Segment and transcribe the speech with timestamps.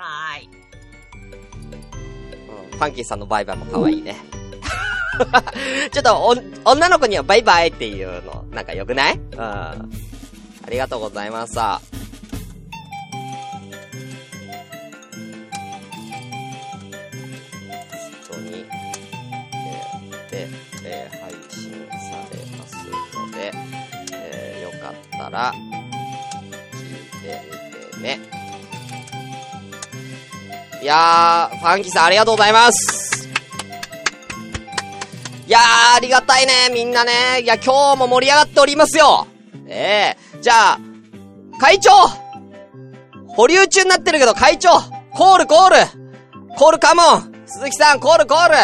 [0.00, 0.48] はーい。
[2.72, 4.16] うん、ファンキーさんのバイバイも可愛いね。
[5.92, 6.16] ちょっと、
[6.64, 9.16] お、女の子にはバイバイっていうの、なんか良くない？
[9.16, 9.40] うん。
[9.40, 9.74] あ
[10.68, 11.54] りがとうございます。
[11.54, 11.80] 人
[18.40, 18.64] に、
[19.54, 20.48] えーで、
[20.84, 21.76] えー配信さ
[22.32, 22.74] れます
[23.16, 23.52] ので、
[24.12, 25.52] えーよかったら、
[26.72, 26.86] 聞い
[27.22, 27.40] て
[30.86, 33.28] いやー、ファンキーさんありがとうございます。
[35.44, 37.40] いやー、ありがたいね、みんなね。
[37.42, 39.26] いや、今日も盛り上がっておりますよ。
[39.66, 40.78] ええじゃあ、
[41.58, 41.90] 会長
[43.26, 44.68] 保留中になってるけど、会長
[45.12, 45.76] コールコール
[46.56, 48.54] コールカモン鈴木さん、コールコール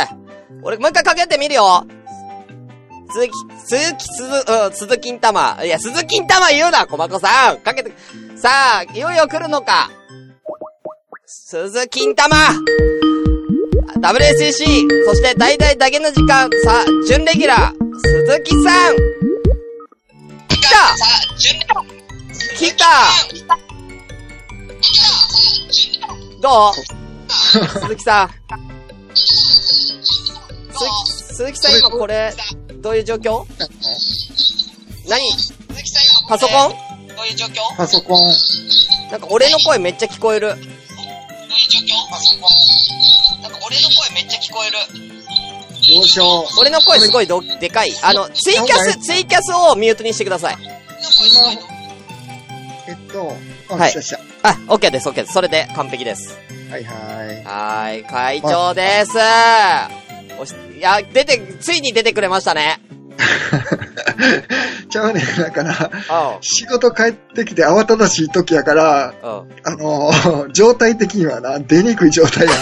[0.63, 1.85] 俺、もう一回かけてみるよ
[3.11, 3.33] 鈴木、
[3.67, 5.59] 鈴木、鈴、うん、鈴金玉。
[5.65, 7.93] いや、鈴金玉言うな、小箱さんかけて、
[8.37, 9.91] さあ、いよいよ来るのか
[11.53, 12.35] 鈴金玉
[14.01, 14.89] !WCC!
[15.05, 18.97] そして、大々だけの時間、さあ、準レギュラー、鈴木さん
[20.49, 20.97] 来た
[22.57, 23.59] 来た
[26.41, 26.73] どう？
[27.81, 28.31] 鈴木さん。
[29.15, 29.53] 鈴
[30.73, 32.33] 木、鈴木さん今これ、
[32.77, 33.45] どういう状況？
[35.07, 35.21] 何？
[36.31, 36.71] パソコン？
[37.15, 37.77] どういう状況？
[37.77, 38.33] パソコン。
[39.11, 40.55] なんか俺の声めっちゃ聞こえる。
[43.43, 44.77] なんか俺の声めっちゃ聞こえる。
[45.89, 46.61] どうしよう。
[46.61, 47.93] 俺の声すごいど、でかい。
[48.03, 50.57] あの、ツイキャス、ツイキャスをミュートにしてください。
[50.59, 50.71] 今、
[52.89, 53.37] えっと、
[53.71, 54.21] あ、はい来た来た。
[54.43, 55.33] あ、OK です、OK です。
[55.33, 56.39] それで完璧です。
[56.71, 56.93] はいは
[57.33, 57.45] い。
[57.45, 59.19] はーい、会長です。
[60.39, 62.81] おし、いや、出て、ついに出てくれましたね。
[64.91, 66.43] ちゃうね、だから、うん。
[66.43, 69.31] 仕事帰ってきて慌ただしい時やから、うん。
[69.65, 72.53] あのー 状態的にはな、出にくい状態や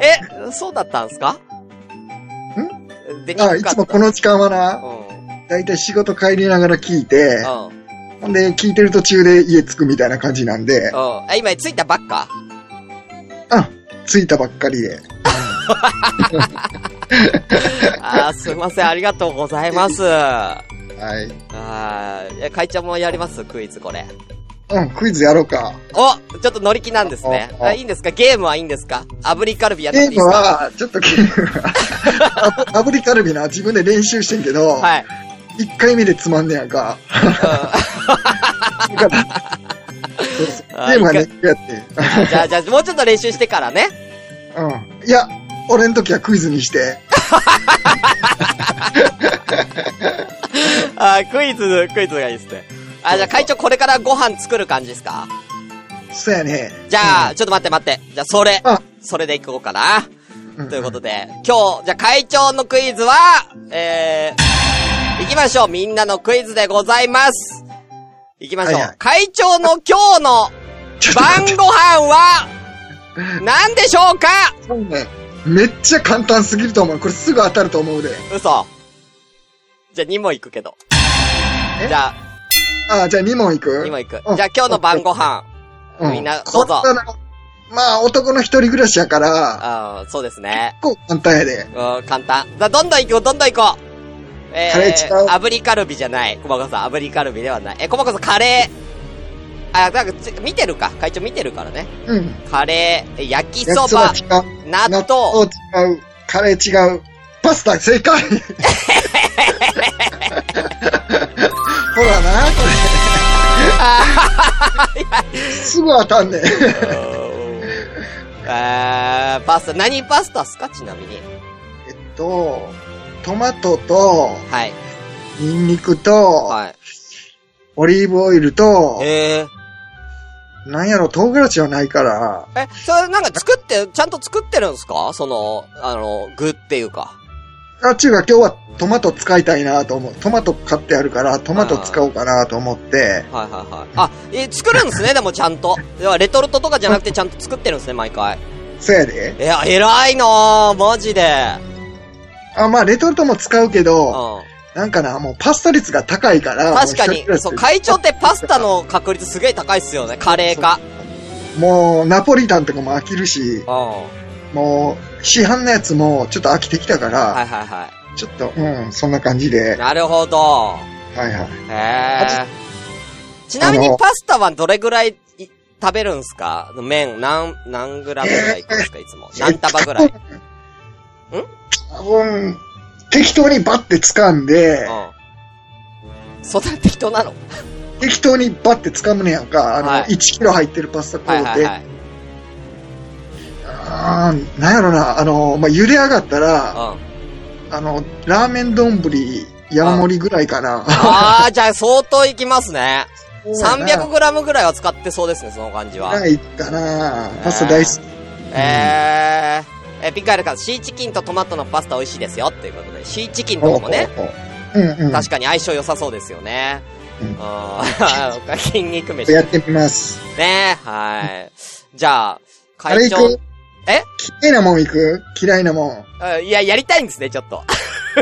[0.00, 1.32] え、そうだったんすか？
[1.32, 1.36] ん？
[3.26, 5.48] 出にくかあ、いつもこの時間はな、うん。
[5.48, 7.72] だいたい仕事帰りながら聞いて、うん。
[8.22, 10.98] ほんで、聞いてる途中で家着くみたいな感じなんで、うん。
[11.28, 12.28] あ、今着いたばっか？
[13.50, 13.68] あ、
[14.06, 14.98] 着いたばっかりで。
[18.00, 20.02] あー、すいません、ありがとうございます。
[20.06, 20.62] あ
[21.00, 21.28] はい。
[21.28, 23.44] ー、え会長もやります？
[23.44, 24.06] クイズこれ。
[24.70, 25.74] うん、クイズやろうか。
[25.92, 27.50] おちょっと乗り気なんですね。
[27.60, 28.10] あああいいんですか？
[28.10, 29.04] ゲームはいいんですか？
[29.22, 30.30] 炙りカルビやっていいですか？
[30.30, 31.68] は、ちょっとゲームは、
[32.72, 35.04] あ炙りカルビな、自分で練習してんけど、はい。
[35.58, 36.96] 1回目でつまんねやんか。
[37.10, 39.24] だから
[40.36, 41.72] そうそうあゲームはね一、やって。
[42.20, 43.88] うんじゃあ、じゃあ、もうちょっと練習してからね。
[44.56, 45.06] うん。
[45.06, 45.28] いや、
[45.72, 46.98] 俺ん時はクイズにして。
[50.96, 52.64] あークイズ、クイズがいいですね。
[53.02, 55.26] あ、じゃあ会長これからご飯作る感じですか？
[56.12, 56.70] そうやね。
[56.88, 58.00] じゃあ、ちょっと待って待って。
[58.14, 60.06] じゃあ、それあ、それでいこうかな。
[60.58, 63.14] うんということで、今日、じゃあ会長のクイズは、
[63.70, 65.68] えー、行きましょう。
[65.68, 67.64] みんなのクイズでございます。
[68.38, 68.74] 行きましょう。
[68.74, 70.50] はいはい会長の今日の
[71.14, 72.46] 晩ご飯は、
[73.42, 74.28] 何でしょうか？
[74.90, 75.06] ね。
[75.46, 76.98] めっちゃ簡単すぎると思う。
[76.98, 78.10] これすぐ当たると思うで。
[78.34, 78.66] 嘘。
[79.92, 80.76] じゃあ2問行くけど。
[81.82, 81.88] え？
[81.88, 82.14] じゃ
[82.88, 84.22] あ、あ、じゃあ2問いく？2問行く。
[84.26, 85.44] うんじゃあ今日の晩ご飯。
[86.00, 86.82] うみんなどうぞ
[87.74, 90.76] まあ、男の一人暮らしやから、あーそうですね。
[90.82, 91.62] 結構簡単やで。
[91.74, 92.46] うん、簡単。
[92.58, 93.82] じゃあどんどん行こう、どんどん行こう。
[94.54, 95.26] えカレー違う？
[95.28, 96.38] 炙りカルビじゃない。
[96.42, 97.76] 細かさん、炙りカルビではない。
[97.80, 98.81] え、細かさん、カレー。
[99.72, 100.90] あ、なんかつ、見てるか。
[101.00, 101.86] 会長見てるからね。
[102.06, 102.34] うん。
[102.50, 104.68] カレー、え焼き焼そばき、そば違う。
[104.70, 105.44] 納豆。
[105.44, 106.00] 違う。
[106.26, 107.00] カレー違う。
[107.42, 108.28] パスタ正解 ほ
[112.02, 112.62] らな、こ
[115.34, 115.38] れ。
[115.64, 116.42] すぐ当たんねん。
[118.44, 120.68] えー、パスタ、何パスタっすか？
[120.68, 121.16] ちなみに。
[121.88, 122.68] えっと、
[123.24, 124.72] トマトと、はい。
[125.40, 126.74] ニンニクと、はい。
[127.76, 129.48] オリーブオイルと、えー、
[130.66, 135.10] なんやろ、唐辛子はないから、え、それなんか作って、ちゃんと作ってるんですか？
[135.12, 137.14] その、あの、具っていうか。
[137.84, 140.14] あっちゅうか今日はトマト使いたいなと思う。
[140.14, 142.96] トマト買ってあるから、トマト使おうかなと思って、
[143.32, 143.88] はいはいはい。
[143.96, 145.76] あ、え、作るんですね、 でもちゃんと。
[146.00, 148.38] 要はレトルトとかじゃなくてちゃんと作ってるんですね、毎回。
[148.78, 149.34] そやで。
[149.36, 151.24] いや、偉いなぁ、マジで。
[152.56, 154.51] あ、まあ、レトルトも使うけうど、ん。
[154.74, 160.80] なんかな、もうパスタ率が高いから、確かにそう、会長ってパスタの確率すげえ高いっすよね、カレーか。
[161.58, 170.38] もう、ナポリタンとかも飽きるしもう、市販のやつもちょっと飽きてきたから、いはいはちょっと、うん、そんな感じでい。、なるほど。
[170.38, 170.78] は
[171.16, 171.30] いはい。
[171.32, 171.36] へ
[171.70, 172.46] え。
[173.48, 176.72] ちなみにパスタはどれぐらいい食べるんすか？
[176.80, 178.98] 麺、何、何グラムぐらいいくんですか？
[178.98, 179.30] いつも。
[179.38, 180.12] 何束ぐらい？
[181.32, 181.44] うん？
[181.90, 182.56] 多分、
[183.12, 184.88] 適当にバッて掴んで、
[186.42, 187.32] そんな適当なの？
[188.00, 189.76] 適当にバッて掴むねやんか。
[189.76, 191.50] あの、はい1キロ入ってるパスタ買うて。
[191.50, 191.82] はいはいはい。
[193.64, 197.74] あーなんやろな、あの、まあ、茹で上がったら、うん。
[197.74, 199.00] あの、ラーメン丼
[199.70, 200.84] 山盛りぐらいかな。
[200.86, 203.06] あー、じゃあ相当いきますね。
[203.44, 206.18] そうやな300グラムぐらいは使ってそうですね、その感じは。
[206.18, 207.30] ないかな。
[207.44, 208.00] パスタ大好き。
[208.54, 214.28] えー、え、ピカルカ、シーチキンとトマトのパスタ美味しいですよ、っていうことで、シーチキンとかもね、ほ
[214.74, 215.12] うんうん。
[215.12, 216.80] 確かに相性良さそうですよね。
[217.20, 219.30] うんあー 筋肉飯。
[219.30, 220.18] やってみます。
[220.38, 221.52] ねはい。
[221.94, 222.40] じゃあ、
[222.78, 223.16] 会長
[223.86, 224.02] え？
[224.42, 225.22] 嫌いなもん行く？
[225.40, 226.04] 嫌いなもん。
[226.20, 227.62] あいや、やりたいんですね、ちょっと。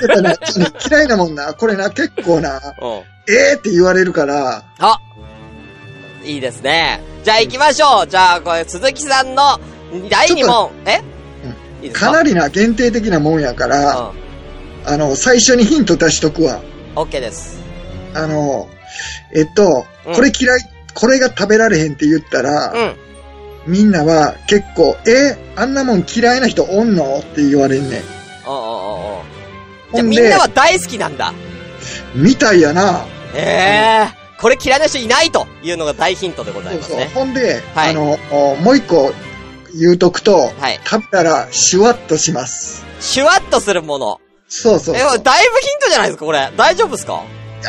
[0.01, 0.35] ちょっとね
[0.91, 1.53] 嫌いなもんな。
[1.55, 2.91] これな、結構な、うん。
[3.33, 4.99] えーって言われるから、あ
[6.25, 7.01] いいですね。
[7.25, 8.07] じゃあ行きましょう。
[8.07, 9.59] じゃあ、これ、鈴木さんの
[10.11, 10.71] 第2問。
[10.87, 11.01] え？
[11.89, 12.07] か？
[12.07, 14.13] かなりな限定的なもんやから、
[14.85, 16.61] あの、最初にヒント出しとくわ。
[16.95, 17.03] うん。
[17.03, 17.59] OK です。
[18.15, 18.69] あの、
[19.35, 20.61] えっと、うんこれ嫌い、
[20.95, 23.73] これが食べられへんって言ったら、うん。
[23.73, 27.19] みんなは結構、えあんなもん嫌いな人おんの？
[27.19, 28.03] って言われんねん。
[28.47, 29.23] おうお
[29.93, 31.33] うおあみんな、は大好きなんだ。
[32.15, 33.05] みたいやな。
[33.35, 36.97] ええこれ嫌いな人いないというのが大ヒントでございそうそう。
[36.97, 37.15] ますね。
[37.15, 39.13] ほんで、はいあの、おもう一個
[39.75, 40.81] 言うとくと、はい。
[40.85, 42.85] 食べたらシュワッとします。
[43.01, 44.21] シュワッとするもの。
[44.23, 45.19] え、そうそうそう。
[45.23, 46.51] だいぶヒントじゃないですか、これ。
[46.57, 47.23] 大丈夫ですか？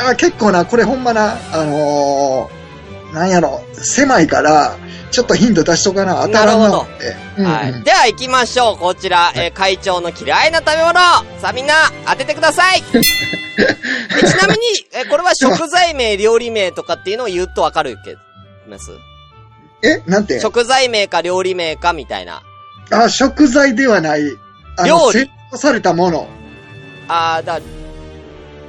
[0.10, 4.78] あ結構な、これほんまな、あのー、なんやろ、狭いから、
[5.12, 7.16] ちょっとヒント出しとかな、当たらんなるほどなって。
[7.38, 7.84] うんうんはい。
[7.84, 8.78] では行きましょう。
[8.78, 10.94] こちら、えー会長の嫌いな食べ物。
[11.42, 11.74] さあみんな、
[12.08, 12.82] 当ててください。
[13.60, 14.60] えちなみに、
[14.94, 18.16] え、これは食材名、 料理名とかっていうのを言うとわかるけ
[18.70, 18.92] ます？
[19.84, 20.40] え、なんて？
[20.40, 22.44] 食材名か料理名かみたいな。
[22.92, 24.22] あ、食材ではない。
[24.78, 26.28] あ理製造されたもの。
[27.08, 27.60] あーだ、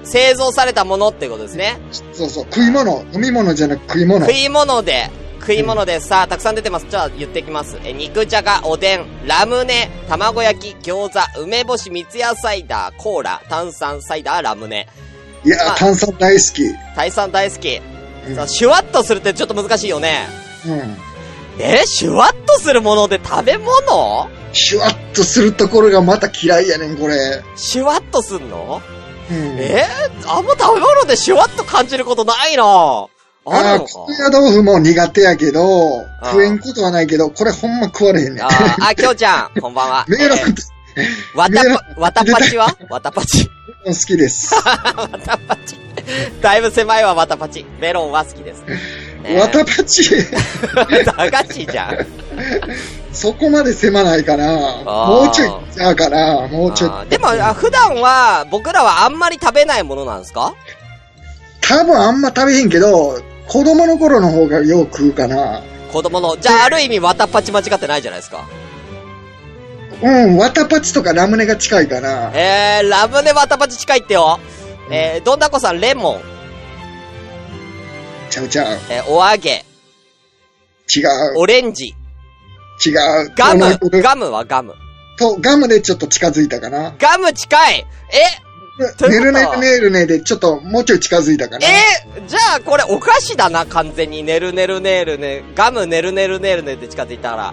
[0.05, 1.79] 製造されたものってことですね。
[2.13, 3.05] そうそう、食い物。
[3.13, 4.33] 飲み物じゃなく食い物食。
[4.33, 5.11] い物で、
[5.41, 6.87] 食い物で、さあ、たくさん出てます。
[6.89, 7.79] じゃあ、言っていきます。
[7.85, 14.89] え、肉じゃが、おでん、ラムネ、卵焼き、餃子、梅干し、三ツ矢サイダー、コーラ、炭酸サイダー、ラムネ。
[15.45, 16.73] いやあ、炭酸大好き。
[16.97, 17.81] 大酸大好き。
[18.29, 20.27] うんさあ、シュワッとするってちょっと難しいよね。
[20.67, 20.97] うん。
[21.59, 24.29] えシュワッとするもので食べ物？
[24.53, 27.43] シュワッとするところがまた嫌いやねん、これ。
[27.57, 28.81] シュワッとすんの？
[29.31, 29.37] うん。
[29.59, 29.85] え
[30.27, 33.09] あんま食べ物でシュワッと感じることないなあ
[33.45, 38.45] あ高野豆腐も苦手やけど、食えんことはないけど、これほんま食われへんねん。
[38.45, 40.05] あーあ、きょうちゃん、 こんばんは。
[40.07, 40.39] 迷惑
[40.95, 41.63] えーわた
[41.97, 42.77] ぱ、わたパチは？
[42.89, 43.49] わたパチ。
[43.85, 44.55] 好きです。
[44.55, 44.61] わ
[45.25, 45.77] たパチ。
[46.41, 47.67] だいぶ狭いわ、わたパチ。
[47.81, 48.63] メロンは好きです。
[49.23, 50.03] ねわたパチ、
[51.17, 51.97] 駄菓子じゃん。
[53.13, 54.47] そこまで狭ないかな。
[54.85, 56.49] もうちょい、じゃあかな。
[56.49, 57.09] もうちょい。
[57.11, 60.55] でも、あ普段は、僕らはあんまり食べないものなんですか？
[61.61, 65.61] 多分あんま食べへんけど、子供の頃の方がよく食うかな。
[65.93, 66.37] 子供の。
[66.41, 68.45] じゃあ、ある意味、わたパチ間違ってないじゃないですか。
[70.03, 72.33] うん、わたパチとかラムネが近いかな。
[72.35, 74.41] えー、ラムネわたパチ近いってよ。
[74.91, 76.21] えー、どんだこさん、レモン。
[78.33, 78.79] ちゃうちゃう。
[78.89, 79.63] えー、お揚げ。
[80.95, 81.01] 違
[81.35, 81.39] う。
[81.39, 81.95] オレンジ。
[82.85, 83.33] 違う。
[83.37, 83.79] ガム。
[84.03, 84.75] ガムはガム。
[85.19, 86.95] と、ガムでちょっと近づいたかな。
[86.99, 88.97] ガム近いえ？
[88.97, 91.67] ということはねるねるねるねでちょっともうちょい近づいたかな。
[91.67, 91.71] え？
[92.27, 94.23] じゃあ、これお菓子だな、完全に。
[94.23, 95.45] ねるねるねるね。
[95.55, 97.53] ガムねるねるねるねって近づいたら。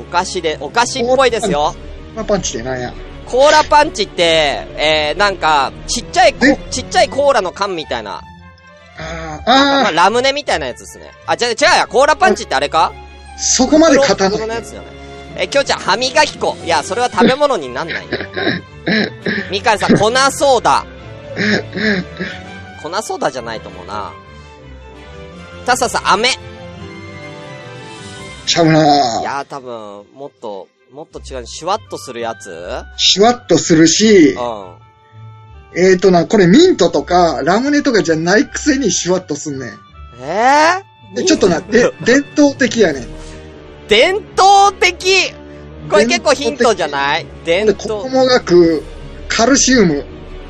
[0.00, 1.72] お菓子で、お菓子っぽいですよ。
[2.16, 2.92] まあ、パンチってなんや？
[3.26, 4.22] コーラパンチって、
[4.76, 6.34] えー、なんか、ちっちゃい
[6.70, 8.22] ちっちゃいコーラの缶みたいな。
[8.98, 11.12] あーまあ、ラムネみたいなやつですね。
[11.26, 12.92] あ、違う、違うや、コーラパンチってあれか？
[13.38, 14.32] そこまで勝たない。
[14.32, 14.92] 袋のやつじゃない。
[15.38, 16.56] え、きょうちゃん、歯磨き粉。
[16.64, 18.18] いや、それは食べ物になんないよ。
[19.50, 20.86] みかんさん、粉ソーダ。
[22.82, 24.12] 粉ソーダじゃないと思うな。
[25.66, 26.30] たささん、飴。
[26.30, 26.32] い
[28.46, 31.46] ちゃうなやー、多分、もっと、もっと違う。
[31.46, 34.85] シュワッとするやつうシュワッとするし、ん。
[35.78, 39.70] えーとな、これミントとかラムネとかじゃないくせにシュワッとすんねん。
[40.22, 43.06] えー、でちょっとな、で、 伝統的やねん。
[43.88, 45.32] 伝統的？
[45.90, 47.26] これ結構ヒントじゃない？
[47.44, 48.10] 伝で、子統。
[48.10, 48.82] 供が食う
[49.28, 50.04] カルシウム。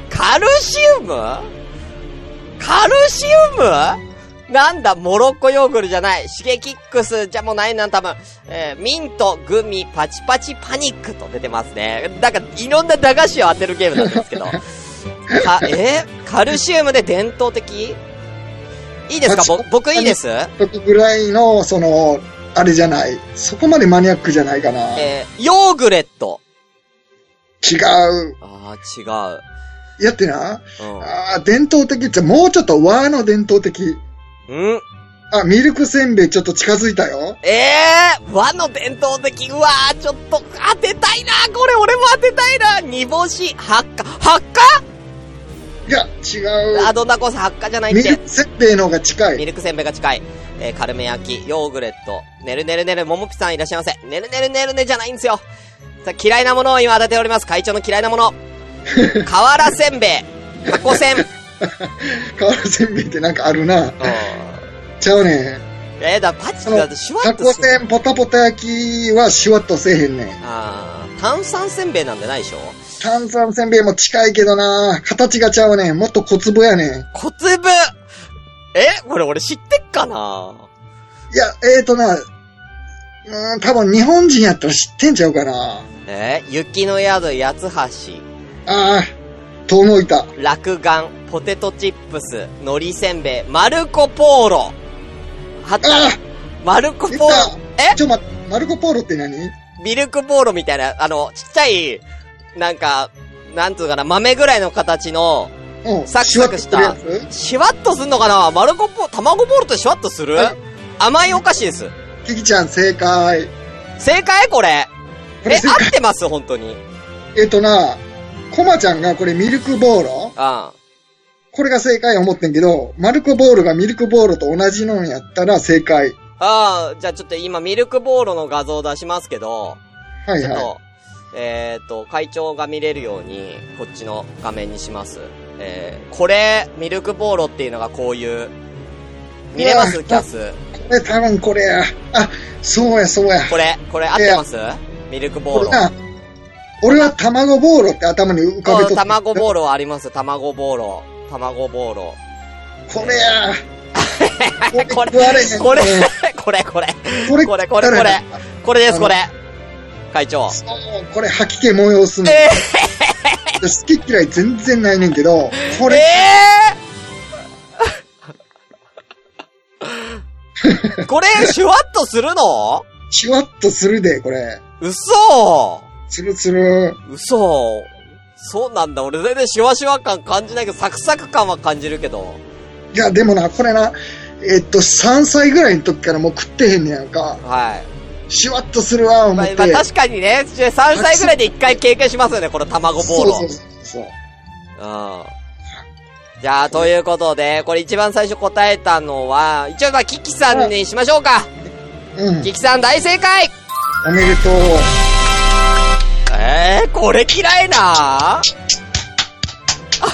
[0.08, 1.08] カルシウム？
[2.58, 4.52] カルシウム？
[4.52, 6.28] なんだ、モロッコヨーグルじゃない。
[6.28, 8.14] シゲキックスじゃもうないな、多分。
[8.48, 12.16] えーミント、グミ、パチパチパニックと出てますね。
[12.22, 14.46] なんか、いろんな駄菓子を当てるゲームなんですけど。
[15.26, 16.04] か、え？
[16.06, 17.94] ーカルシウムで伝統的？
[19.08, 19.44] いいですか？
[19.46, 20.28] ぼ僕いいです？
[20.58, 22.18] 時ぐらいの、その、
[22.54, 23.18] あれじゃない。
[23.34, 24.98] そこまでマニアックじゃないかな。
[24.98, 26.40] えー、ヨーグレット。
[27.70, 28.36] 違う。
[28.40, 30.04] ああ、違う。
[30.04, 30.62] やってな。
[30.80, 31.02] うん。
[31.02, 33.96] ああ、伝統的ってもうちょっと和の伝統的。
[34.48, 34.80] うん
[35.32, 37.36] あ、ミルクせんべいちょっと近づいたよ。
[37.42, 40.40] ええー、和の伝統的、うわー、ちょっと
[40.70, 44.46] 当てたいなこれ俺も当てたいな煮干し、発火、発
[45.88, 46.46] いや、違火
[46.86, 46.94] あ、う。
[46.94, 48.02] どんなこそ発火じゃないって。
[48.02, 49.36] ミルクせんべいの方が近い。
[49.38, 50.22] ミルクせんべいが近い。
[50.60, 53.92] えー、カルメ焼き、ヨーグレット、ねるねるねる、ももぴさんいらっしゃいませ。
[54.06, 55.40] ねるねるねるねじゃないんですよ。
[56.04, 57.46] さあ、嫌いなものを今当てております。
[57.46, 58.34] 会長の嫌いなもの。
[59.26, 60.24] 瓦せんべ
[60.66, 61.16] い、タコせん。
[61.16, 61.26] うん。
[62.38, 63.92] 瓦せんべいってなんかあるな。
[65.00, 65.58] ちゃうね
[66.00, 70.28] えー、だ、パチだってシュワタッとすコせん、ポタポタ焼きはシュワッとせえへんねん。
[70.44, 72.58] あー、炭酸せんべいなんでないでしょ？
[73.02, 75.98] 炭酸せんべいも近いけどな形がちゃうねん。
[75.98, 77.04] もっと小粒やねん。
[77.14, 77.68] 小粒？
[78.74, 79.02] え？
[79.08, 80.54] これ俺知ってっかな？
[81.32, 81.46] いや、
[81.78, 86.42] えーとな、うーん、多分日本人やったら知ってんちゃうかなえ？
[86.46, 89.02] ー雪の宿、八つ橋、ああ、
[89.66, 90.24] 遠のいた。
[90.38, 94.72] 落眼、ポテトチップス、海苔せんべい、マルコポーロ。
[95.64, 96.10] はったあ。
[96.64, 97.26] マルコポーロ？
[97.78, 97.94] え？
[97.96, 98.18] ちょ、ま、
[98.48, 99.50] マルコポーロって何？
[99.86, 102.00] ミルクポーロみたいな、あの、ちっちゃい、
[102.56, 103.08] なんか、
[103.54, 105.48] なんつうかな、豆ぐらいの形の、
[105.84, 106.08] うん。
[106.08, 106.96] サクサクした
[107.30, 108.50] シュワッとすんのかな？
[108.50, 110.34] マルコポ、卵ボールとシュワッとする？
[110.34, 110.56] はい
[110.98, 111.88] 甘いお菓子です。
[112.24, 113.46] つキキちゃん正解。
[114.00, 114.48] 正解？
[114.48, 114.68] これ。
[114.68, 115.86] え、これ正解。
[115.86, 116.28] 合ってます？
[116.28, 116.74] 本当に。
[117.38, 117.96] えっとな、
[118.56, 120.32] コマちゃんがこれミルクボーロ？
[120.34, 120.72] あ
[121.52, 126.12] これが正解思ってんけど、マルコボールがミルクボールと同じのやったら正解。
[126.38, 129.78] ああ、じゃあちょっと今ミルクボーロの画像出しますけど、
[130.26, 130.80] はいはちょっと、
[131.36, 135.20] えっ、と、会長が見れるように、こっちの画面にします。
[135.58, 138.48] えー、これ、ミルクボーロっていうのがこういう、
[139.54, 140.02] 見れます？
[140.04, 140.36] キャス？
[140.36, 140.78] い。
[140.78, 141.82] これ多分これや。
[142.12, 142.28] あ、
[142.62, 143.40] そうやそうや。
[143.48, 144.56] これ、これ合ってます？
[145.10, 145.70] ミルクボーロ。
[146.82, 148.96] 俺は卵ボーロって頭に浮かべとうんった。
[148.96, 150.10] 卵ボーロはあります。
[150.10, 151.02] 卵ボーロ。
[151.30, 152.14] 卵ボーロ。
[152.92, 153.48] これや。
[153.48, 153.75] これ、
[154.88, 156.02] 食われこれうん、
[156.36, 156.86] これ、これ。
[157.28, 158.22] これ、これ、これ、これ。
[158.64, 159.14] これです、これ。
[160.12, 160.50] 会長。
[160.50, 160.68] そう、
[161.12, 162.30] これ吐き気催すの。
[162.30, 162.48] え
[163.62, 172.84] 好き嫌い全然ないねんけど、こー、れ、えー、これ、シュワッとするの？
[173.10, 174.60] シュワッとするで、これ。
[174.80, 176.94] 嘘つるつる。
[177.10, 177.82] 嘘
[178.36, 179.02] そうなんだ。
[179.02, 182.34] 俺全然シュワシュワ感感じないけど、サクサク感は感じるけど。
[182.94, 183.92] いや、でもな、これな、
[184.42, 187.38] えっと、3歳ぐらいの時からもう食ってへんねやんか。
[187.42, 187.76] は
[188.28, 188.32] い。
[188.32, 189.54] シュワッとするわ、思まあ、って。
[189.56, 193.32] まあ確かにね、3歳ぐらいで一回経験しますよね、この卵ボーロ。
[193.34, 194.02] そうそうそう。
[194.02, 195.22] うん。
[196.42, 201.46] じゃあ、ということで、これ一番最初答えたのは、一応まあ、キキさんにしましょうか。
[202.18, 202.42] うん。
[202.42, 203.50] キキさん大正解
[204.06, 204.52] おめでとう。
[206.38, 208.42] えー、これ嫌いな？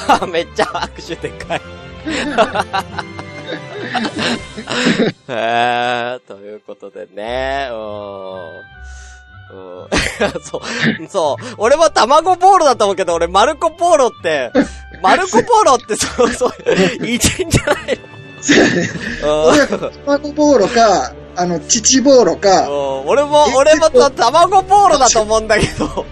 [0.08, 1.60] あ、めっちゃ拍手でかい。
[5.28, 8.38] えー、ということでね、うーん。
[9.52, 9.54] う
[9.84, 9.88] ん
[10.42, 10.60] そう、
[11.10, 11.44] そう。
[11.58, 14.50] 俺も卵ボーロだと思うけど、俺マルコポーロって、
[15.02, 16.52] マルコポーロってそうそう、
[17.06, 17.98] いいんじゃない
[19.22, 19.52] の？
[20.06, 22.72] 卵ボーロか、あの、乳ボーロか、う
[23.04, 26.06] ん俺も、俺もと卵ボーロだと思うんだけど。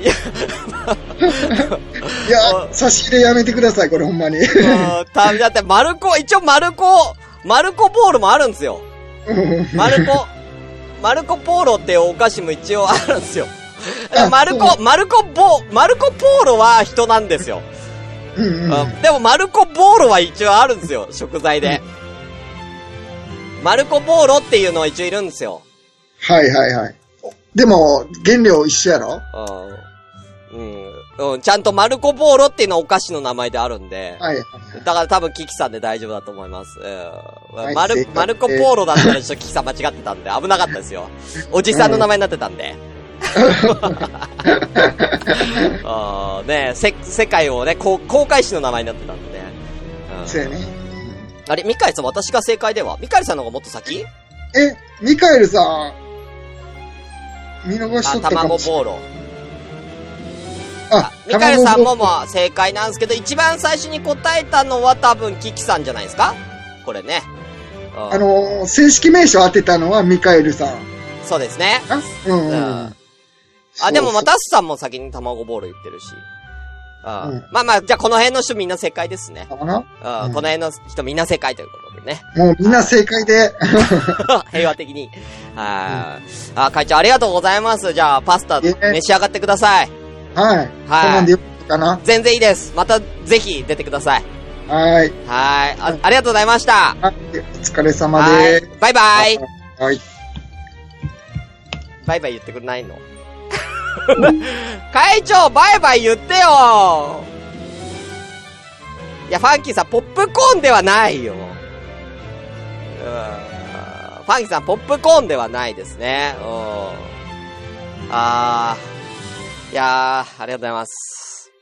[0.00, 0.12] いや、
[2.28, 4.38] いや、差し入れやめてください、これほんまに。
[4.38, 8.80] うんただって、マルコ、一応マルコ、マルコボールもあるんですよ。
[9.26, 10.26] うんマルコ、
[11.02, 13.46] マルコポーロっていうお菓子も一応あるんですよ。
[14.16, 17.60] あマルコ、マルコボ、マルコポーロは人なんですよ。
[18.36, 18.72] うんうん。
[18.72, 21.80] うんでもマルコボーロは一応あるんですよ、食材で。
[23.62, 25.62] マルコボーロっていうのは一応いるんですよ。
[26.20, 26.94] はいはいはい。
[27.54, 29.22] でも、原料一緒やろ？
[30.52, 30.58] うん。
[30.58, 31.34] うん。
[31.34, 31.40] うん。
[31.40, 34.16] ちゃんとマルコボーロっていうのはお菓子の名前であるんで。
[34.20, 34.36] はい。
[34.84, 36.80] だから多分キキさんで大丈夫だと思います。
[36.80, 36.86] うん。
[37.56, 41.08] はいマルマルコポーロだったらちょっとキキさん間違ってたんで危なかったですよ。
[41.52, 42.74] おじさんの名前になってたんで。
[45.84, 49.44] あーねせ、世界をね、こう航海士の名前になってたんでね。
[50.20, 50.58] うんそうやね。
[51.48, 52.98] あれ、ミカエルさん私が正解では？
[53.00, 54.00] ミカエルさんの方がもっと先？
[54.00, 54.06] え、
[55.00, 55.92] ミカエルさん、
[57.66, 58.98] 見逃しあ、とったか卵もしれボーロ。
[60.90, 66.34] ああ、ミカエルさんもまあ正解なんですけど、一番最初に答えたのは多分キキさんじゃないですか？
[66.84, 67.22] これね。
[67.96, 70.76] うんあのー、正式名称当てたのはミカエルさん。
[71.24, 71.80] そうですね。
[71.88, 72.54] あうんううん
[72.86, 72.96] ん。
[73.82, 76.06] あ、でもまた、たすさんも先に卵ボール言ってるし。
[77.06, 79.46] あうんまあまあ、じゃあこの辺の人みんな正解ですね。
[79.50, 79.84] うんこの
[80.32, 82.22] 辺の人みんな正解ということでね。
[82.36, 83.52] もうみんな正解で。
[84.52, 85.10] 平和的に。
[85.54, 86.22] はい。
[86.54, 87.92] あ、会長ありがとうございます。
[87.92, 89.90] じゃあ、パスタえ召し上がってください。
[90.34, 90.56] はい。
[90.88, 91.36] はい
[92.04, 92.72] 全然いいです。
[92.76, 94.22] また、ぜひ出てください。
[94.68, 95.12] はい。
[95.26, 95.76] はい。
[95.80, 96.94] あありがとうございました。
[97.00, 97.14] はい。
[97.38, 98.68] お疲れ様はいで。
[98.80, 99.38] バイバイ。
[99.78, 100.00] はい。
[102.06, 102.98] バイバイ言ってくれないの？
[104.92, 107.24] 会長、バイバイ言ってよ
[109.28, 111.34] いや、ファンキーさん、ポップコーンではないよ。
[113.04, 113.54] うん
[114.24, 116.34] ファンキーさん、ポップコーンではないですね。
[116.40, 118.08] うん。
[118.10, 119.72] あー。
[119.72, 121.52] いやー、ありがとうございます。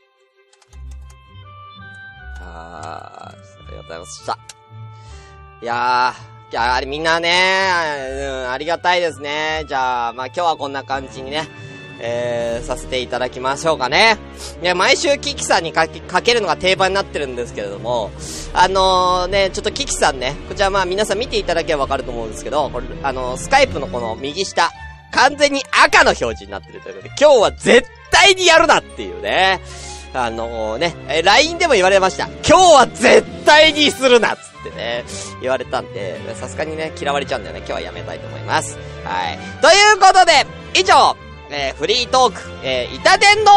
[2.41, 4.39] あー、ありがとうございました。
[5.61, 7.33] いやー、いや、あみんなね、
[8.45, 9.65] うん、ありがたいですね。
[9.67, 11.49] じゃあ、まあ今日はこんな感じにね、
[12.05, 14.19] えー、させていただきましょうかね。
[14.61, 18.11] いや、毎週キキさんにかけ、かけるのが定番になってるんですけれども、
[18.53, 24.71] あのー、ね、ちょっとキキさんね、こちらまあ皆さん見ていただければわかると思うんですけど、これ、あのー、スカイプのこの右下、
[25.13, 29.61] 完全に赤の表示になってるということで、今日は絶対にやるなっていうね。
[30.15, 32.27] あのーね、え、LINE でも言われました。
[32.47, 35.05] 今日は絶対にするなっつってね、
[35.41, 37.61] 言われたんで、さすがにね、嫌われちゃうんだよね。
[37.61, 38.77] 今日はやめたいと思います。
[39.05, 39.39] はい。
[39.63, 40.33] ということで、
[40.79, 41.17] 以上、
[41.53, 43.53] えーフリートーク、えー、板伝の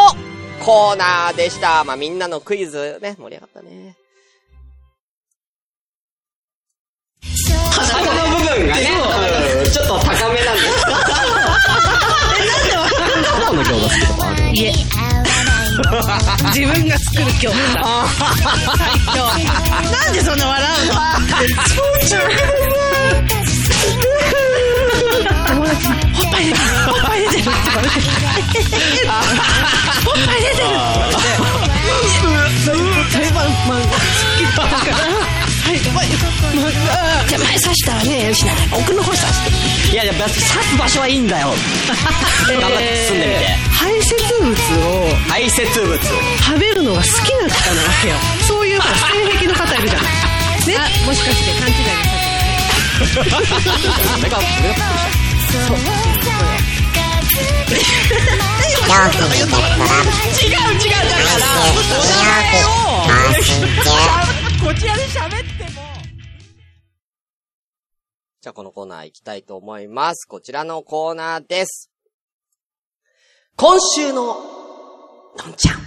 [0.64, 1.84] コーナーでした。
[1.84, 3.96] まあ、みんなのクイズね、盛り上がったね。
[7.72, 8.82] 鼻の部分がね、
[9.64, 10.68] うんちょっと高めなんです。
[13.40, 14.74] どこの餃子好きとかあるいえ。
[16.54, 17.56] 自分が作る今日。
[19.92, 20.86] なんでそんな笑う
[23.36, 23.40] の？
[25.65, 28.05] 友達に、ほっぱい出てる、ほっぱい出てるって言われて。
[28.65, 31.86] ほっぱい出てるって言われて。
[33.12, 34.01] 台湾漫画好
[34.38, 35.05] きだから。
[35.65, 39.93] はい、じゃあ前刺したらね、よしな、奥の方刺して。
[39.93, 41.48] いやいや、刺す場所はいいんだよ。
[42.48, 43.57] 頑張って進んでみて。
[43.72, 46.00] 排泄物を排泄物。
[46.44, 48.16] 食べるのが好きな方なわけよ。
[48.48, 48.87] そういう性
[49.37, 50.11] 癖の方いるじゃない。
[50.66, 52.16] ね、もしかして勘違い
[52.96, 53.01] な
[53.46, 54.40] さって目が、
[55.55, 55.63] 目
[58.87, 61.55] が恐怖にベッドラブ違う違う、だから、
[64.63, 65.81] こちらで喋っても。
[68.41, 70.25] じゃあこのコーナー行きたいと思います。
[70.27, 71.89] こちらのコーナーです。
[73.57, 74.37] 今週の、
[75.37, 75.75] のんちゃん。
[75.75, 75.81] は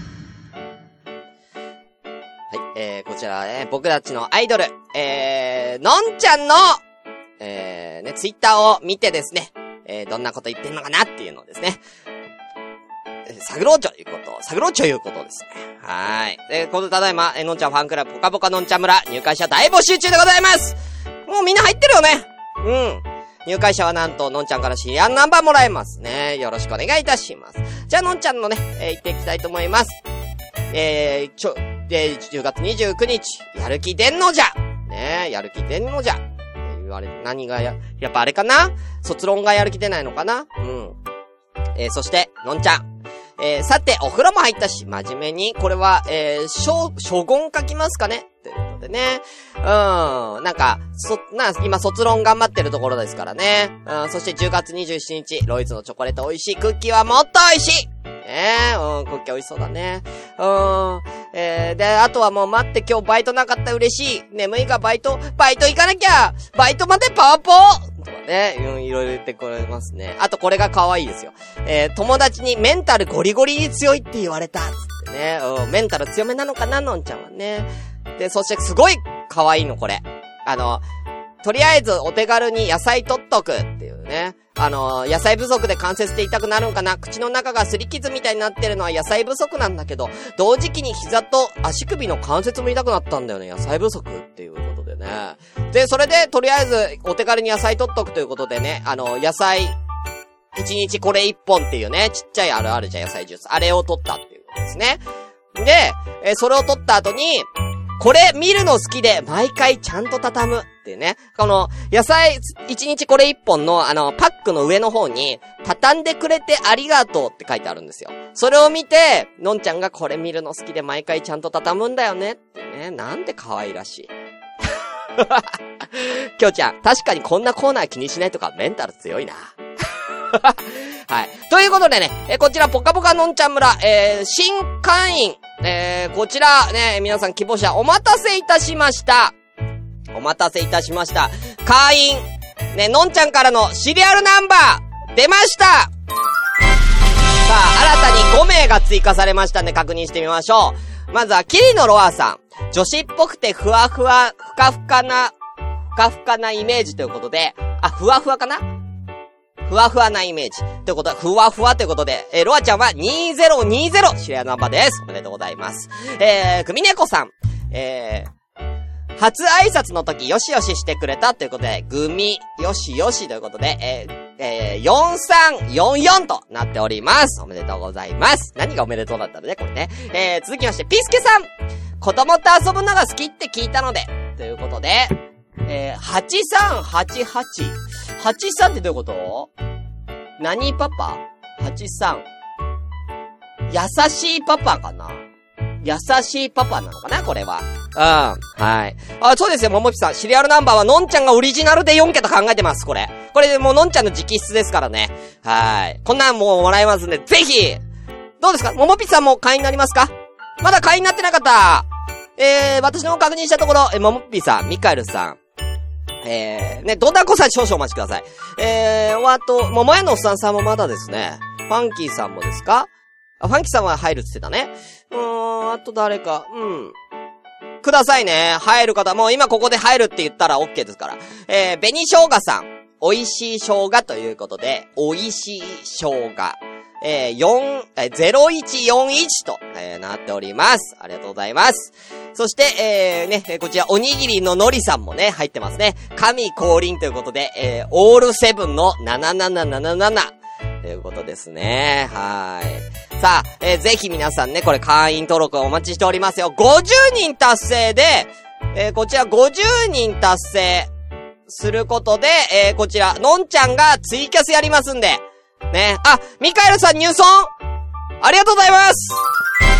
[2.75, 6.55] い、えー、こちらね、僕たちのアイドル、えー、のんちゃんの、
[7.41, 9.53] えー、ね、ツイッターを見てですね、
[9.85, 11.81] えー、どんなこと言ってんのかなっていうのをですね、
[13.41, 15.49] 探ろうということ、探ろうということですね。
[15.83, 16.39] はーい。
[16.51, 20.77] で、このただいま、えのんちゃんファンクラブ、ぽかぽかのんちゃん村、入会者大募集中でございます
[21.27, 22.27] もうみんな入ってるよね
[22.65, 23.03] うん。
[23.47, 26.39] 入会者はなんと、のんちゃんからシリアルナンバーもらえますね。
[26.39, 27.59] よろしくお願いいたします。
[27.87, 29.91] じゃあ、のんちゃんのね、えー行っていきたいと思います。
[30.75, 31.55] えー、ちょ、
[31.89, 34.45] で、10月29日、やる気出んのじゃ
[34.89, 36.28] ねやる気出んのじゃ
[36.89, 38.71] 言われる、何がや、やっぱあれかな？
[39.03, 40.47] 卒論がやる気出ないのかな？
[40.59, 40.95] うん。
[41.77, 43.03] えー、そして、のんちゃん。
[43.41, 48.27] えー、さて、お風呂も入ったし、真面目に、これは、えー、書、書言書きますかね？
[48.79, 49.21] ということでね。
[49.57, 49.65] うん。
[49.65, 53.71] なんか、そ、な、今卒論頑張ってるところですからね。
[53.87, 54.11] うん。
[54.11, 56.57] そして10月27日、ロイズのチョコレート美味しい。
[56.57, 57.89] クッキーはもっと美味しい
[58.29, 60.03] ねえ、うん、クッキー美味しそうだね。
[60.39, 61.01] うん。
[61.33, 64.23] えー、で、あとはもう待って今日バイトなかった嬉しい。
[64.33, 70.15] 眠いがバイト、バイト行かなきゃバイトまでパワポーとかね、うん、いろいろ言ってくれますね。
[70.21, 71.33] あとこれが可愛いですよ。
[71.67, 74.61] えー、友達にメンタルゴリゴリに強いって言われた。
[74.61, 74.67] つっ
[75.07, 75.41] てね。
[75.43, 77.65] うん、メンタル強めなのかな、のんちゃんはね。
[78.19, 78.97] で、そしてすごい
[79.29, 80.03] 可愛いの、これ。
[80.47, 80.81] あの、
[81.45, 84.35] とりあえずお手軽に野菜取っとくっていうね。
[84.57, 93.49] あの、野菜不足で関節って痛くなるんかな口の中が擦り傷みたいになってるのは野菜不足なんだけど、同時期に膝と足首の関節も痛くなったんだよね。
[93.49, 95.07] 野菜不足っていうことでね。
[95.73, 99.69] で、それで、とりあえず、お手軽に野菜取っとくということでね、あの、野菜、
[100.59, 103.47] 一日これ一本っていうね、ちっちゃいあるあるじゃん、野菜ジュース。
[103.49, 104.99] あれを取ったっていうことですね。
[105.55, 105.93] で、
[106.25, 107.45] えそれを取った後に、
[108.01, 111.17] これ見るの好きで、毎回ちゃんと畳むっていうね。
[111.37, 118.11] この、野菜、一日これ一本の、あの、パックの上の方に、畳んでくれてありがとうって書いてあるんですよ。
[118.35, 122.91] それを見て、のんちゃんがこれ見るの好きで毎回ちゃんと畳むんだよねってね。
[122.93, 124.09] なんて可愛らしい。
[126.39, 129.35] きょうちゃん、確かにこんなコーナー気にしないとかメンタル強いな。
[131.09, 131.29] はい。
[131.51, 139.35] ということでね、えこちら、ぽかぽかのんちゃん村、えー、新会員、えー、こちら、ね、皆さん希望者お待たせいたしました。
[140.15, 141.31] お待たせいたしました。
[141.67, 142.19] 会員、
[142.77, 145.91] ね、のんちゃんからのシリアルナンバー、出ましたさ
[147.51, 150.75] あ、新たに5名が追加されましたんで確認してみましょ
[151.09, 151.13] う。
[151.13, 152.73] まずは、キリノロアさん。
[152.73, 155.33] 女子っぽくてふわふわ、ふかふかな、
[155.91, 158.59] ふかふかなイメージということで、あ、ふわふわかな？
[159.69, 160.63] ふわふわなイメージ。
[160.85, 165.03] ということは、ふわふわということで、えーロアちゃんは2020シリアルナンバーです。
[165.03, 165.89] おめでとうございます。
[166.21, 167.31] えー、クミネコさん。
[167.71, 177.43] えー、初挨拶の時、よしよししてくれたということで、グミ、よしよしということで、えー、えー、4344となっております。
[177.43, 178.55] おめでとうございます。
[178.57, 179.89] 何がおめでとうだったのね、これね。
[180.15, 181.43] えー、続きまして、ピスケさん
[182.01, 185.09] 子供と遊ぶのが好きって聞いたので、ということで、
[185.69, 187.98] えー、8388。
[188.23, 189.51] 83ってどういうこと？
[190.41, 191.19] 何パパ
[191.61, 192.19] ?83。
[193.71, 195.11] 優しいパパかな？
[195.85, 197.23] 優しいパパなのかな？
[197.23, 197.61] これは。
[197.61, 198.63] うん。
[198.63, 198.97] はい。
[199.21, 200.15] あ、そうですよ、ももぴさん。
[200.15, 203.09] シリアルナンバーはのんちゃんがオリジナルで4桁考えてます、これ。
[203.33, 205.11] これもうのんちゃんの直筆ですからね。
[205.43, 206.01] はい。
[206.05, 207.77] こんなんもうもらえますんで、ぜひ
[208.41, 208.73] どうですか？
[208.73, 210.09] ももぴさんも会員になりますか？
[210.63, 211.85] まだ会員になってなかった。
[212.37, 215.39] えー、私の確認したところ、え、ももぴさん、ミカエルさん、
[216.25, 218.25] えー、ね、どんだこさん少々お待ちください。
[218.59, 221.39] えー、あと、桃屋のおっさんさんもまだですね。
[221.59, 222.87] ファンキーさんもですか？
[223.41, 224.69] あ、ファンキーさんは入るって言ってたね。
[225.11, 226.93] うーん、あと誰か、うん。
[227.83, 228.57] くださいね。
[228.61, 231.19] 入る方、もう今ここで入るって言ったら OK ですから。
[231.47, 232.79] えー、紅生姜さん。
[233.01, 236.53] 美味しい生姜ということで、美味しい生姜。
[237.05, 240.97] えー、4、えー、0141と、えー、なっております。
[240.99, 241.93] ありがとうございます。
[242.39, 245.97] そして、えー、ね、こちら、おにぎりののりさんもね、入ってますね。
[246.15, 250.21] 神降臨ということで、えー、オールセブンの7777。
[250.83, 252.09] ということですね。
[252.13, 253.21] はい。
[253.21, 256.55] さあ、えーぜひ皆さんね、これ会員登録お待ちしておりますよ。
[256.57, 256.85] 50
[257.17, 258.05] 人達成で、
[258.77, 260.89] えーこちら50人達成
[261.49, 262.29] することで、
[262.69, 265.19] えーこちら、のんちゃんがツイキャスやりますんで、
[265.73, 265.97] ね。
[266.07, 267.25] あ、ミカエルさん入村
[268.23, 269.78] ありがとうございます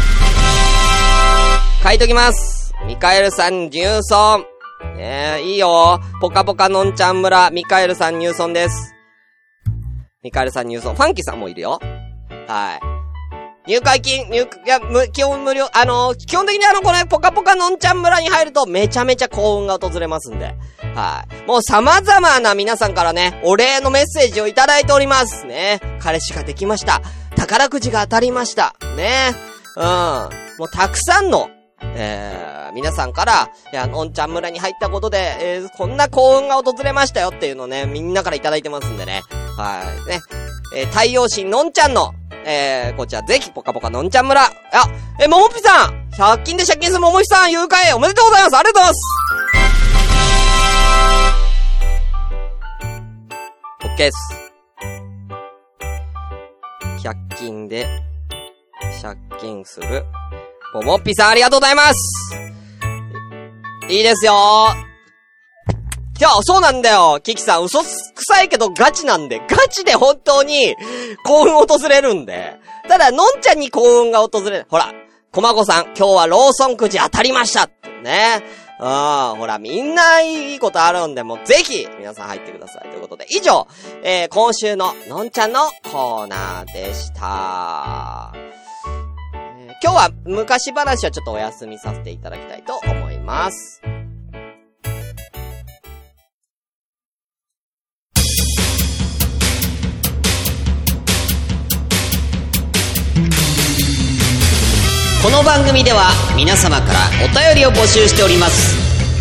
[1.83, 2.75] 書いときます。
[2.87, 4.39] ミカエルさん入村。
[4.97, 6.01] ねええ、いいよ。
[6.21, 8.95] ポカポカのんちゃん村、ミカエルさん入村です。
[10.23, 10.93] ミカエルさん入村。
[10.93, 11.79] ファンキーさんもいるよ。
[12.49, 12.75] は
[13.67, 13.71] い。
[13.71, 20.57] 入会金、入、いや、む、基本無料、あのー基本的にあの、これ、ポカポカのんちゃん村に入ると、めちゃめちゃ幸運が訪れますんで。
[20.95, 21.47] はい。
[21.47, 25.47] もう様々な皆さんからね、お礼のメッセージをいただいております。
[25.47, 25.81] ね。
[26.01, 27.03] 彼氏ができました。
[27.37, 28.75] 宝くじが当たりました。
[28.97, 29.33] ね。
[29.77, 29.85] うん。
[30.59, 39.23] もうたくさんの、えー、皆さんから、いや、のんちゃん村に入ったことで、えー、こんな幸運が訪れましたよっていうのをね、みんなからいただいてますんでね。
[39.57, 40.09] はい。
[40.09, 40.21] ね。
[40.77, 42.15] えー、太陽神のんちゃんの、
[42.45, 44.43] えー、こちらぜひポカポカのんちゃん村。
[44.43, 44.51] あ、
[45.21, 49.19] えー、ももぴさん !100 均で借金するももぴさん誘拐おめでとうございますありがとうございます
[53.85, 54.49] オッケーです。
[56.99, 57.87] 100均で
[59.01, 60.05] 借金する。
[60.83, 62.37] もっぴさんありがとうございます
[63.89, 64.35] いいですよ
[66.19, 67.21] いや、そうなんだよ。
[67.23, 67.85] キキさん、嘘く
[68.25, 70.75] さいけどガチなんで、ガチで本当に
[71.25, 72.57] 幸運訪れるんで。
[72.89, 74.67] ただ、のんちゃんに幸運が訪れる。
[74.69, 74.93] ほら、
[75.31, 78.43] こまごさん、今日はローソンくじ当たりましたってね。
[78.81, 78.87] うん、
[79.39, 82.89] ほら、みんないいことあるんで、もうぜひ、皆さん入ってください。
[82.89, 83.69] ということで、以上、
[84.03, 85.61] えー、今週ののんちゃんの
[85.93, 88.33] コーナーでした。
[89.81, 93.81] 今日は昔話はちょっとお休みさせていただきたいと思います。
[105.23, 108.77] この番組では皆様からお便りを募集しております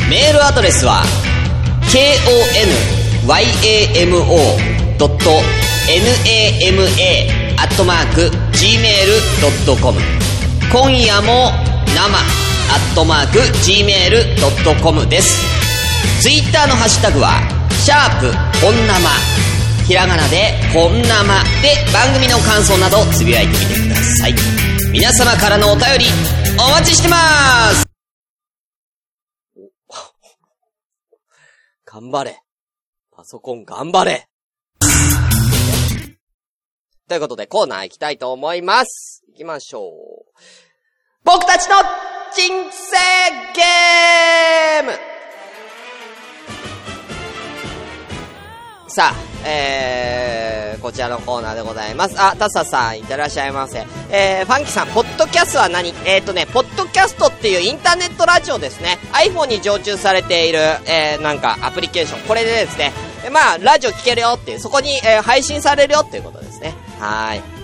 [0.10, 1.04] メールアドレスは
[1.82, 2.48] konyamo.nama
[7.60, 10.00] アットマーク gmail.com
[10.72, 11.52] 今夜も
[11.96, 15.42] 生アットマーク gmail.com です
[16.22, 17.40] ツイッターのハッシュタグは
[17.84, 24.34] シャープ本生ひらがなで本生で番組の感想などつぶやいてみてください
[24.92, 26.06] 皆様からのお便り
[26.60, 27.88] お待ちしてます
[31.90, 32.42] 頑張れ。
[33.12, 34.28] パソコン頑張れ。
[37.08, 39.24] ということでコーナー行きたいと思います。
[39.30, 39.92] 行きましょう。
[41.24, 41.76] 僕たちの
[42.34, 42.98] 人生
[43.56, 44.92] ゲーム
[48.90, 52.16] さあ、えー、こちらのコーナーでございます。
[52.20, 53.86] あ、タサさん、いってらっしゃいませ。
[54.10, 55.94] えー、ファンキさん、ポッドキャストは何？
[56.06, 58.98] えっ、ー、とね、ポッドキャストっていうインターネットラジオですね。
[59.14, 62.28] iPhone に常駐されている、えー、なんか、アプリケーション。
[62.28, 62.92] これでですね、
[63.32, 66.47] まあ、ラジオ聞けるよっていう、そこに、えー、配信されるよっていうことです。
[67.00, 67.58] はい。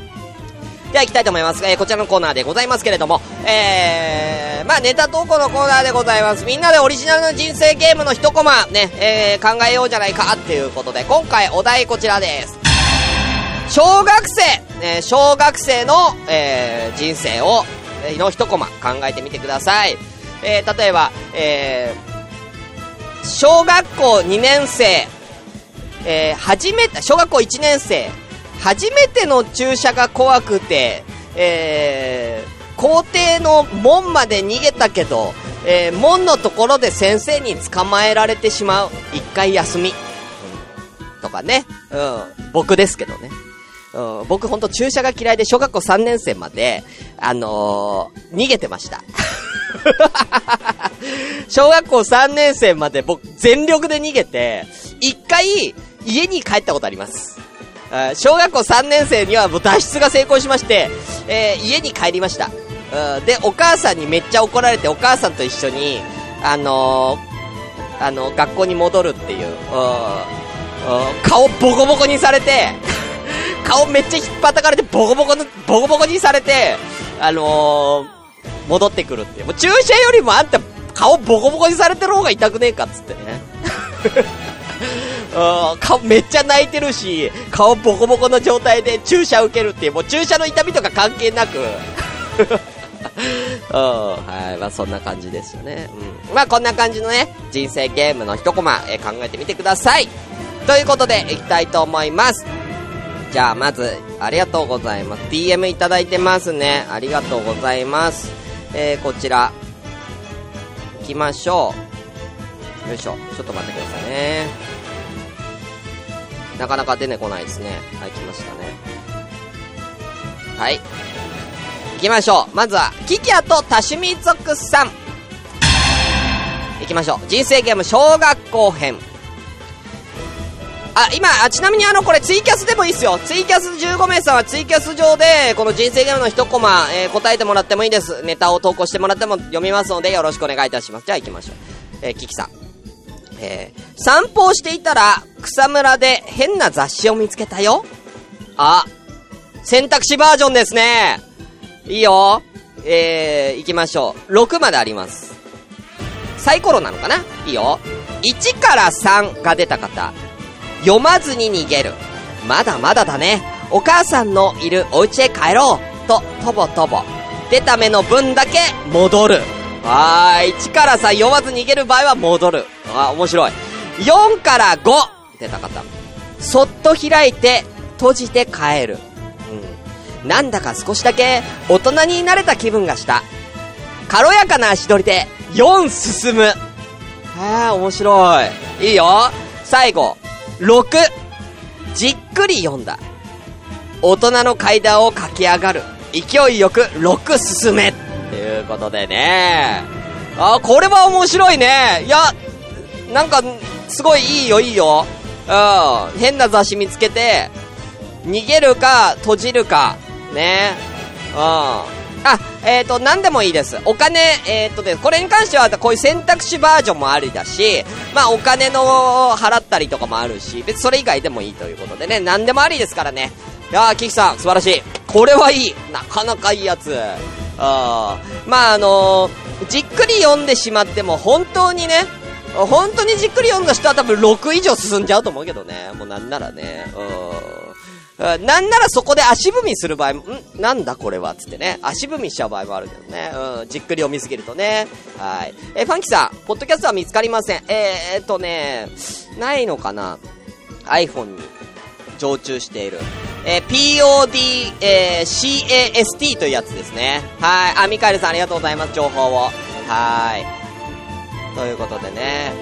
[0.94, 1.66] では行きたいと思います。
[1.66, 6.46] えー、こちらのコーナーでございますけれども、えー、まあネタ投稿のコーナーでございます。
[6.46, 12.60] みんなでオリジナルの人生ゲームの一コマ、ね、えー、考えようじゃないかっていうことで、今回お題こちらです。
[13.70, 14.44] 小学生、
[14.86, 15.96] えー、小学生の、
[16.30, 17.64] えー、人生を、
[18.06, 19.98] え、の一コマ考えてみてください。
[20.44, 25.08] えー、例えば、えー、小学校2年生、
[26.06, 28.12] えー、初めて、小学校1年生、
[28.64, 31.04] 初めての注射が怖くて、
[31.36, 35.34] えー、校庭の門まで逃げたけど、
[35.68, 38.90] えー、門のところで先生に捕まえられてしまう。
[39.14, 39.92] 一回休み。
[41.22, 41.66] とかね。
[41.92, 42.52] うん。
[42.54, 43.30] 僕ですけどね。
[43.94, 46.86] うん、僕ほんと注射が嫌いで小学校3年生まで、
[47.18, 49.04] あのー、逃げてました。
[51.50, 54.66] 小学校3年生まで僕全力で逃げて、
[55.02, 57.43] 一回家に帰ったことあります。
[58.16, 60.90] 小学校3年生にはもう脱出が成功しまして、
[61.28, 62.50] えー、家に帰りました。
[63.26, 66.00] で、お母さんにめっちゃ怒られて、お母さんと一緒に、
[66.44, 69.48] あのー、あの、学校に戻るっていう、
[71.24, 72.74] 顔ボコボコにされて、
[73.66, 76.76] 顔めっちゃ引っ叩かれて、ボコボコの、ボコボコにされて、
[77.20, 78.08] あのー、
[78.68, 79.46] 戻ってくるっていう。
[79.46, 80.60] もう注射よりもあんた、
[80.94, 83.42] 顔ボコボコにされてる方が痛くねえかっつってね。
[85.80, 91.58] 顔めっちゃ泣いてるし、顔ボコボコの状態で注射受けるっていう、もう注射の痛みとか関係なく
[93.72, 94.58] うん、はい。
[94.58, 95.90] まあそんな感じですよね。
[96.30, 96.36] うん。
[96.36, 100.08] まあこんな感じのね、人生ゲームの一コマ、えー、考えてみてください。
[100.68, 102.46] ということで、いきたいと思います。
[103.32, 105.24] じゃあまず、ありがとうございます。
[105.30, 106.86] DM いただいてますね。
[106.90, 108.32] ありがとうございます。
[108.74, 109.52] えー、こちら、
[111.02, 111.74] 行きましょ
[112.86, 112.90] う。
[112.90, 113.18] よいしょ。
[113.36, 114.73] ちょっと待ってくださいね。
[116.64, 117.78] なかなか出てこないですね。
[118.00, 118.72] はい、来ましたね。
[120.58, 120.80] はい。
[121.96, 122.56] 行きましょう。
[122.56, 124.88] まずは、キキアと多趣味族さん。
[126.80, 127.28] 行きましょう。
[127.28, 128.96] 人生ゲーム小学校編。
[130.96, 133.20] あ、今、あ、ちなみにあの、これツイキャスでもいいっすよ。
[133.26, 138.24] ツイキャス15名さんはツイキャス上で、この人生ゲームの一コマ、えー、答えてもらってもいいです。
[138.24, 141.06] ネタを投稿してもらっても読みますので、よろしくお願いいたします。
[141.06, 141.56] じゃあ行きましょう。
[142.04, 142.63] えー、キキさん。
[143.44, 147.84] えー、散歩をしていたら、草むらで変な雑誌を見つけたよ。
[148.56, 148.86] あ、
[149.64, 151.20] 選択肢バージョンですね。
[151.86, 152.42] いいよ。
[152.86, 154.34] えー、行きましょう。
[154.34, 155.34] 6まであります。
[156.38, 157.18] サイコロなのかな？
[157.46, 157.80] いいよ。
[158.22, 160.14] 1から3が出た方。
[160.80, 161.94] 読まずに逃げる。
[162.48, 163.42] まだまだだね。
[163.72, 166.08] お母さんのいるお家へ帰ろう。
[166.08, 167.02] と、とぼとぼ。
[167.50, 168.60] 出た目の分だけ
[168.92, 169.40] 戻る。
[169.84, 170.54] はい。
[170.54, 172.66] 1から3読まず逃げる場合は戻る。
[172.96, 173.52] あ、面白い。
[174.00, 174.92] 4から5
[175.40, 175.84] 出た方。
[176.40, 177.64] そっと開いて、
[177.98, 178.98] 閉じて帰る。
[180.22, 180.28] うん。
[180.28, 183.24] なんだか少しだけ大人になれた気分がした。
[184.08, 186.44] 軽やかな足取りで4進む。
[186.44, 186.54] へ
[187.68, 188.42] え、面白
[188.80, 188.86] い。
[188.88, 189.32] いいよ。
[189.64, 190.18] 最後、
[190.60, 190.86] 6。
[191.94, 193.00] じっくり読んだ。
[194.02, 195.82] 大人の階段を駆け上がる。
[196.14, 197.94] 勢いよく6進め。
[198.44, 199.82] ということでね。
[200.38, 202.04] あ、これは面白いね。
[202.06, 202.18] いや、
[203.14, 203.42] なんか、
[203.88, 205.06] すごいいいよ、いいよ。
[205.48, 206.20] うん。
[206.20, 207.50] 変な雑誌見つけて、
[208.26, 209.96] 逃げるか、閉じるか、
[210.34, 210.72] ね。
[211.34, 211.40] うん。
[211.40, 211.86] あ、
[212.66, 213.80] えっ、ー、と、何でもいいです。
[213.86, 223.32] お金、えっ、ー、とで、これに関しては、こういう選択肢バージョンもありだし、まあ、お金の払ったりとかもあるし、別にそれ以外でもいいということでね、何でもありですからね。
[223.72, 224.82] いやー、キキさん、素晴らしい。
[225.08, 225.76] これはいい。
[225.94, 226.94] なかなかいいやつ。
[227.58, 232.06] あまあ、あのー、じっくり読んでしまっても、本当にね、
[232.56, 235.92] 本当にじっくり読んだ人は多分6以上進んじゃうと思うけどね。
[235.98, 236.86] もうなんならね。
[238.20, 238.46] うん。
[238.46, 240.62] なんならそこで足踏みする場合も、ん？
[240.62, 241.80] なんだこれはつってね。
[241.82, 243.32] 足踏みしちゃう場合もあるけどね。
[243.62, 243.70] うん。
[243.70, 244.88] じっくり読みすぎるとね。
[245.18, 245.54] はい。
[245.76, 247.64] えファンキさん、ポッドキャストは見つかりません。
[247.68, 248.88] えー、っとね、
[249.40, 250.20] ないのかな
[250.86, 251.42] ?iPhone に
[252.24, 253.00] 常駐している。
[253.46, 257.22] えー、POD、えー、CAST というやつですね。
[257.42, 257.86] はい。
[257.86, 258.94] あ、ミカエルさんありがとうございます。
[258.94, 259.50] 情報を。
[259.90, 260.46] はい。
[261.54, 262.54] ということでね。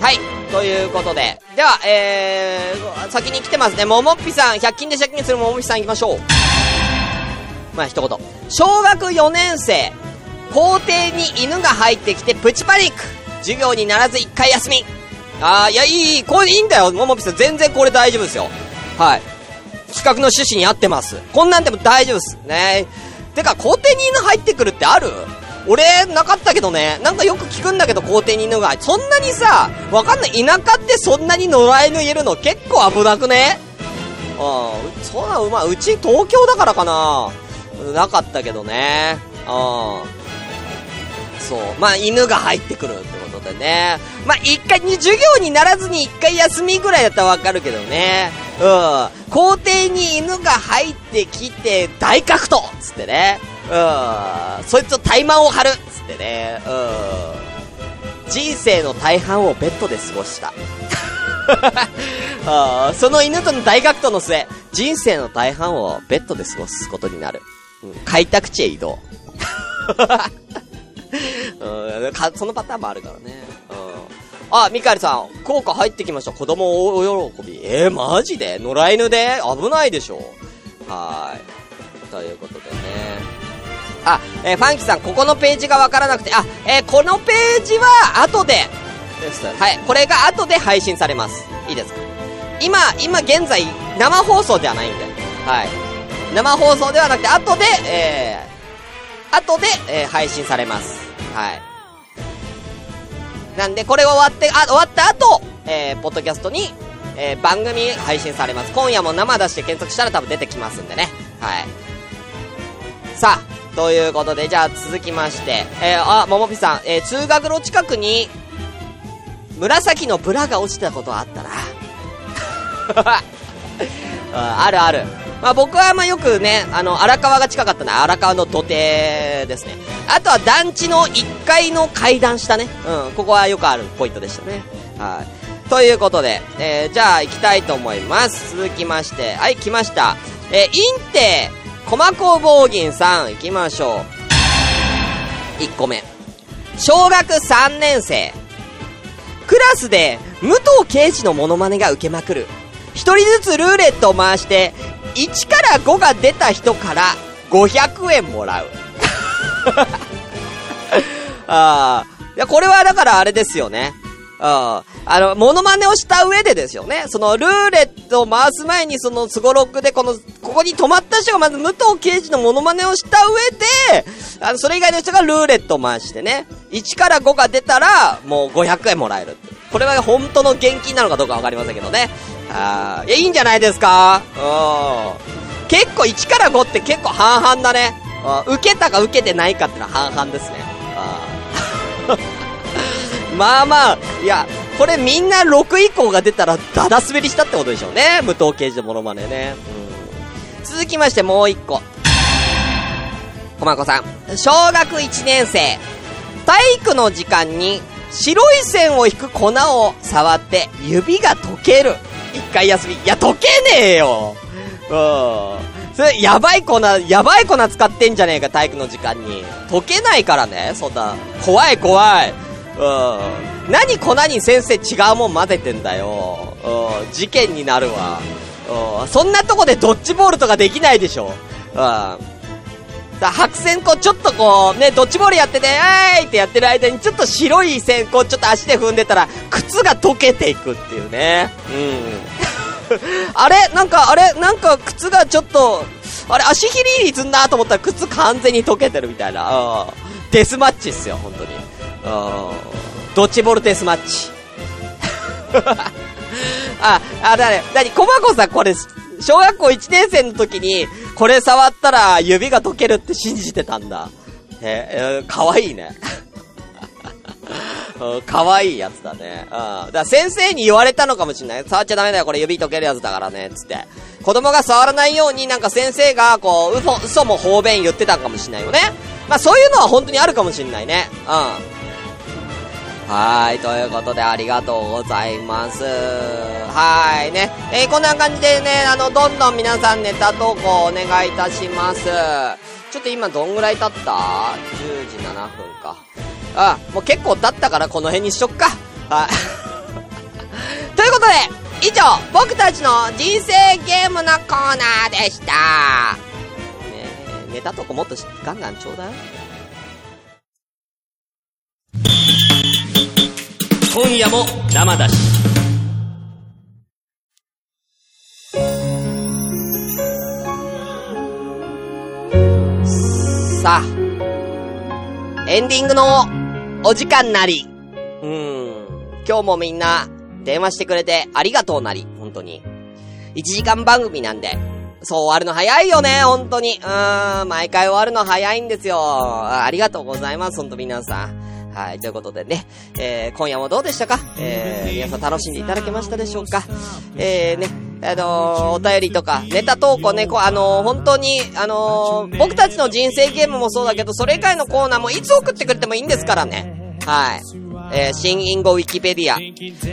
[0.00, 0.18] はい。
[0.50, 1.38] ということで。
[1.54, 3.84] では、えー、先に来てますね。
[3.84, 6.18] ももっぴさん、100均で借金するももっぴさん行きましょう。
[7.76, 8.18] まあ、一言。
[8.48, 9.92] 小学4年生、
[10.54, 13.25] 校庭に犬が入ってきてプチパニック。
[13.46, 14.84] 授業にならず1回休み。
[15.40, 17.36] ああ、いや、いい、これいいんだよ、ももぴさん。
[17.36, 18.48] 全然これ大丈夫ですよ。
[18.98, 19.22] はい。
[19.92, 21.16] 企画の趣旨に合ってます。
[21.32, 22.38] こんなんでも大丈夫です。
[22.46, 22.86] ね
[23.36, 25.12] てか、校庭に犬入ってくるってある？
[25.68, 26.98] 俺、なかったけどね。
[27.02, 28.74] なんかよく聞くんだけど、校庭に犬が。
[28.80, 30.32] そんなにさ、わかんない。
[30.32, 32.34] 田舎ってそんなに野良犬いるの？
[32.36, 33.58] 結構危なくね？
[34.38, 35.04] うん。
[35.04, 37.30] そうなの、まあ、うち東京だからかな。
[37.94, 39.18] なかったけどね。
[39.40, 39.46] うん。
[41.40, 41.60] そう。
[41.78, 42.94] まあ、犬が入ってくる
[43.46, 43.98] ってことね。
[44.26, 48.30] まあ、一回に、授業にならずに一回休みぐらいだったらわかるけどね。
[48.60, 49.30] うん。
[49.30, 53.38] 校庭に犬が入ってきて、大格闘つってね。
[53.70, 54.64] うん。
[54.64, 56.60] そいつと怠慢を張るつってね。
[56.66, 58.30] うん。
[58.30, 60.52] 人生の大半をベッドで過ごした。
[62.48, 67.40] あその犬との大格闘の末、人生の大半をベッドで過ごすことになる。
[67.84, 68.98] うん、開拓地へ移動。
[71.60, 73.44] うん、そのパターンもあるからね。
[73.70, 74.56] うん。
[74.58, 76.32] あ、ミカエルさん、効果入ってきました。
[76.32, 77.60] 子供お喜び。
[77.64, 78.58] えー、マジで？
[78.60, 79.40] 野良犬で？
[79.60, 80.20] 危ないでしょ。
[80.88, 82.08] はーい。
[82.10, 82.66] ということでね。
[84.04, 88.68] あ、えー、ファンキーさん、ここのページがわからなくて、あ、えー、このページは後で、
[89.20, 89.44] です。
[89.46, 89.78] はい。
[89.86, 91.44] これが後で配信されます。
[91.68, 92.00] いいですか？
[92.60, 93.66] 今、今現在、
[93.98, 95.04] 生放送ではないんで。
[95.44, 95.68] はい。
[96.34, 98.55] 生放送ではなくて、後で、えー、
[99.32, 101.00] 後で、えー、配信されます。
[101.34, 101.62] はい。
[103.58, 106.72] なんで、これ終わって、あ、終わった後、えー、ポッドキャストに、
[107.16, 108.72] えー、番組配信されます。
[108.72, 111.08] 今夜も生出して検索したら多分出てきますんでね。
[111.40, 111.64] はい。
[113.18, 118.28] さあ、ということで、じゃあ続きまして、えー、あ、ももぴさん、えー、通学路近くに、
[119.58, 121.50] 紫のブラが落ちたことあったな。
[124.34, 125.25] あるある。
[125.46, 128.02] まあ僕はまあよくね、あの、荒川が近かったな。
[128.02, 129.76] 荒川の土手ですね。
[130.08, 132.66] あとは団地の1階の階段下ね。
[133.06, 134.64] うん、ここはよくあるポイントでしたね。
[134.98, 135.68] はい。
[135.68, 138.56] ということで、えー、じゃあ行きたいと思います。
[138.56, 140.16] 続きまして、はい、来ました。
[140.50, 141.50] えー、インテ、
[141.88, 144.00] 駒子棒銀さん、行きましょ
[145.60, 145.62] う。
[145.62, 146.02] 1個目。
[146.76, 148.34] 小学3年生。
[149.46, 152.46] クラスで武藤刑事のモノマネが受けまくる。
[152.94, 154.72] 一人ずつルーレットを回して、
[155.16, 157.02] 1から5が出た人から
[157.50, 158.66] 500円もらう。
[161.48, 162.06] ああ。
[162.36, 163.94] いや、これはだからあれですよね。
[164.38, 167.04] ああの、モノマネをした上でですよね。
[167.06, 173.34] その、ルーレットを回す前に、その、スゴロックで、この、ここに止まった人がまず武藤刑事のモノマネをした上
[174.02, 174.04] で、
[174.40, 176.46] あの、それ以外の人がルーレットを回してね。
[176.72, 179.38] 1から5が出たら、もう500円もらえる。
[179.72, 182.10] これは本当の現金なのかどうかわかりませんけどね。
[182.52, 184.22] あいや、いいんじゃないですか？
[184.36, 184.38] う
[185.64, 185.68] ん。
[185.68, 187.94] 結構1から5って結構半々だね。
[188.46, 190.56] 受けたか受けてないかってのは半々ですね。
[193.36, 194.46] まあまあ、いや、
[194.78, 198.20] これみんな6以降が出たらダダ滑りしたってことでしょうね。
[198.22, 199.54] 無糖刑事のモノマネね。
[200.64, 201.82] 続きましてもう1個。
[203.60, 204.36] こまこさん。
[204.38, 205.78] 小学1年生。
[206.46, 207.82] 体育の時間に
[208.12, 211.96] 白い線を引く粉を触って指が溶ける。
[212.36, 212.94] 一回休み。
[212.94, 214.36] いや、溶けねえよ。
[214.90, 215.94] うん。
[215.96, 219.44] それ、やばい粉、やばい粉使ってんじゃねえか、体育の時間に。
[219.68, 221.14] 溶けないからね、そんな。
[221.44, 222.34] 怖い怖い。
[222.78, 223.72] うん。
[223.72, 226.54] 何粉に先生違うもん混ぜてんだよ。
[226.64, 227.12] うん。
[227.12, 228.20] 事件になるわ。
[229.00, 229.08] うん。
[229.08, 231.32] そんなとこでドッジボールとかできないでしょ。
[231.72, 231.76] うん。
[231.76, 241.50] だ白線こう、ちょっとこう、ね、ドッジボールやってて、えーいってやってる間に、ちょっと白い線、こう、ちょっと足で踏んでたら、靴が溶けていくっていうね。
[241.70, 242.25] うん。
[243.34, 245.84] あれなんか、あれなんか、靴がちょっと、
[246.28, 249.86] あれ、足ひりりずんなと思ったら、靴完全に溶けてるみたいな。
[250.30, 251.50] デスマッチっすよ、本当に。
[253.14, 254.30] ドッジボールデスマッチ。
[256.80, 258.74] あ、あ、だね、なに、コマコさんこれ、
[259.20, 264.10] 小学校1年生の時に、これ触ったら指が溶けるって信じてたんだ。
[264.60, 265.96] え、えー、かわいいね。
[268.26, 269.42] かわいいやつだね。
[269.44, 269.48] うん。
[269.50, 271.64] だから先生に言われたのかもしんない。
[271.64, 273.78] 触っちゃダメだよ、これ指溶けるやつだからね、つって。
[274.22, 278.80] 子供が触らないようになんか先生が、こう、嘘、嘘も方便言ってたかもしんないよね。
[279.28, 281.08] まあそういうのは本当にあるかもしんないね。
[281.26, 281.76] うん。
[283.08, 285.84] はーい、ということでありがとうございます。
[285.84, 287.50] はーい、ね。
[287.72, 292.04] えー、こんな感じでね、あの、どんどん皆さんネタ投稿お願いいたします。
[292.90, 296.05] ちょっと今どんぐらい経った ?10 時7分か。
[296.56, 298.70] あ、もう結構経ったからこの辺にしとくか。
[299.10, 299.28] はい。
[300.96, 302.02] ということで、以上、
[302.32, 305.52] 僕たちの人生ゲームのコーナーでした。
[305.52, 307.06] ね
[307.52, 309.12] ネタとこもっとガンガンちょうだい。
[313.94, 315.14] 今夜も生だし。
[323.62, 326.35] さあ、エンディングの
[326.88, 327.66] お時間なり。
[328.22, 330.06] うーん、今日もみんな
[330.44, 332.62] 電話してくれてありがとうなり、本当に。
[333.34, 334.56] 1時間番組なんで、
[335.02, 336.78] そう終わるの早いよね、本当に。
[336.80, 339.00] うーん、毎回終わるの早いんですよ。
[339.00, 341.72] ありがとうございます、本当皆さん。
[341.74, 342.68] はい、ということでね、
[343.00, 344.20] えー、今夜もどうでしたか？
[344.38, 346.62] えー、皆さん楽しんでいただけましたでしょうか？
[347.16, 347.68] えー、ね、
[348.02, 356.98] あのー、お便りとか、ネタ投稿ね、こあの、本当に、あの、僕たちの人生ゲームもそうだけど、それ以外のコーナーもいつ送ってくれてもいいんですからね。
[357.06, 357.40] はい。
[357.92, 359.36] えー、新インゴウィキペディア、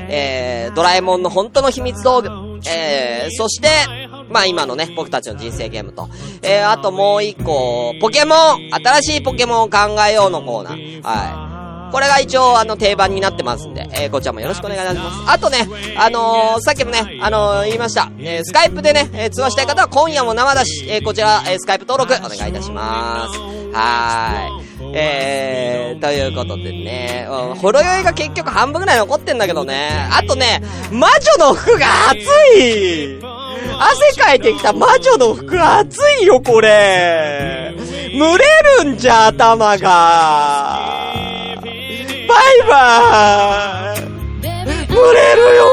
[0.09, 2.29] えー、ドラえもんの本当の秘密道具、
[2.67, 3.69] えー、そして、
[4.29, 6.09] まあ今のね、僕たちの人生ゲームと、
[6.41, 11.01] えー、あともう一個、ポケモン新しいポケモンを考えようのコーナー。
[11.03, 11.52] はい。
[11.91, 15.31] これが一応、あの、定番になってますんで、えー、こちらもよろしくお願いいたします。
[15.31, 15.67] あとね、
[15.97, 18.09] あのー、さっきもね、あのー、言いました。
[18.19, 23.39] えー、スカイプでね、えー、通話したい方は今夜も生だし、えー、こちら、えー、スカイプ登録お願いいたします。
[23.73, 24.63] はーい。
[24.95, 30.07] えー、ということでね、うん、ほろ酔いが結局半分ぐらい残ってんだけどね。
[30.11, 30.61] あとね、
[30.91, 31.07] 魔
[31.39, 32.19] 女の服が熱
[32.59, 33.19] い
[33.79, 37.73] 汗かいてきた魔女の服熱いよ、これ
[38.13, 38.45] 蒸れ
[38.83, 41.22] るんじゃ、頭が
[42.27, 44.87] バイバーイ。
[44.87, 45.65] 蒸れるよ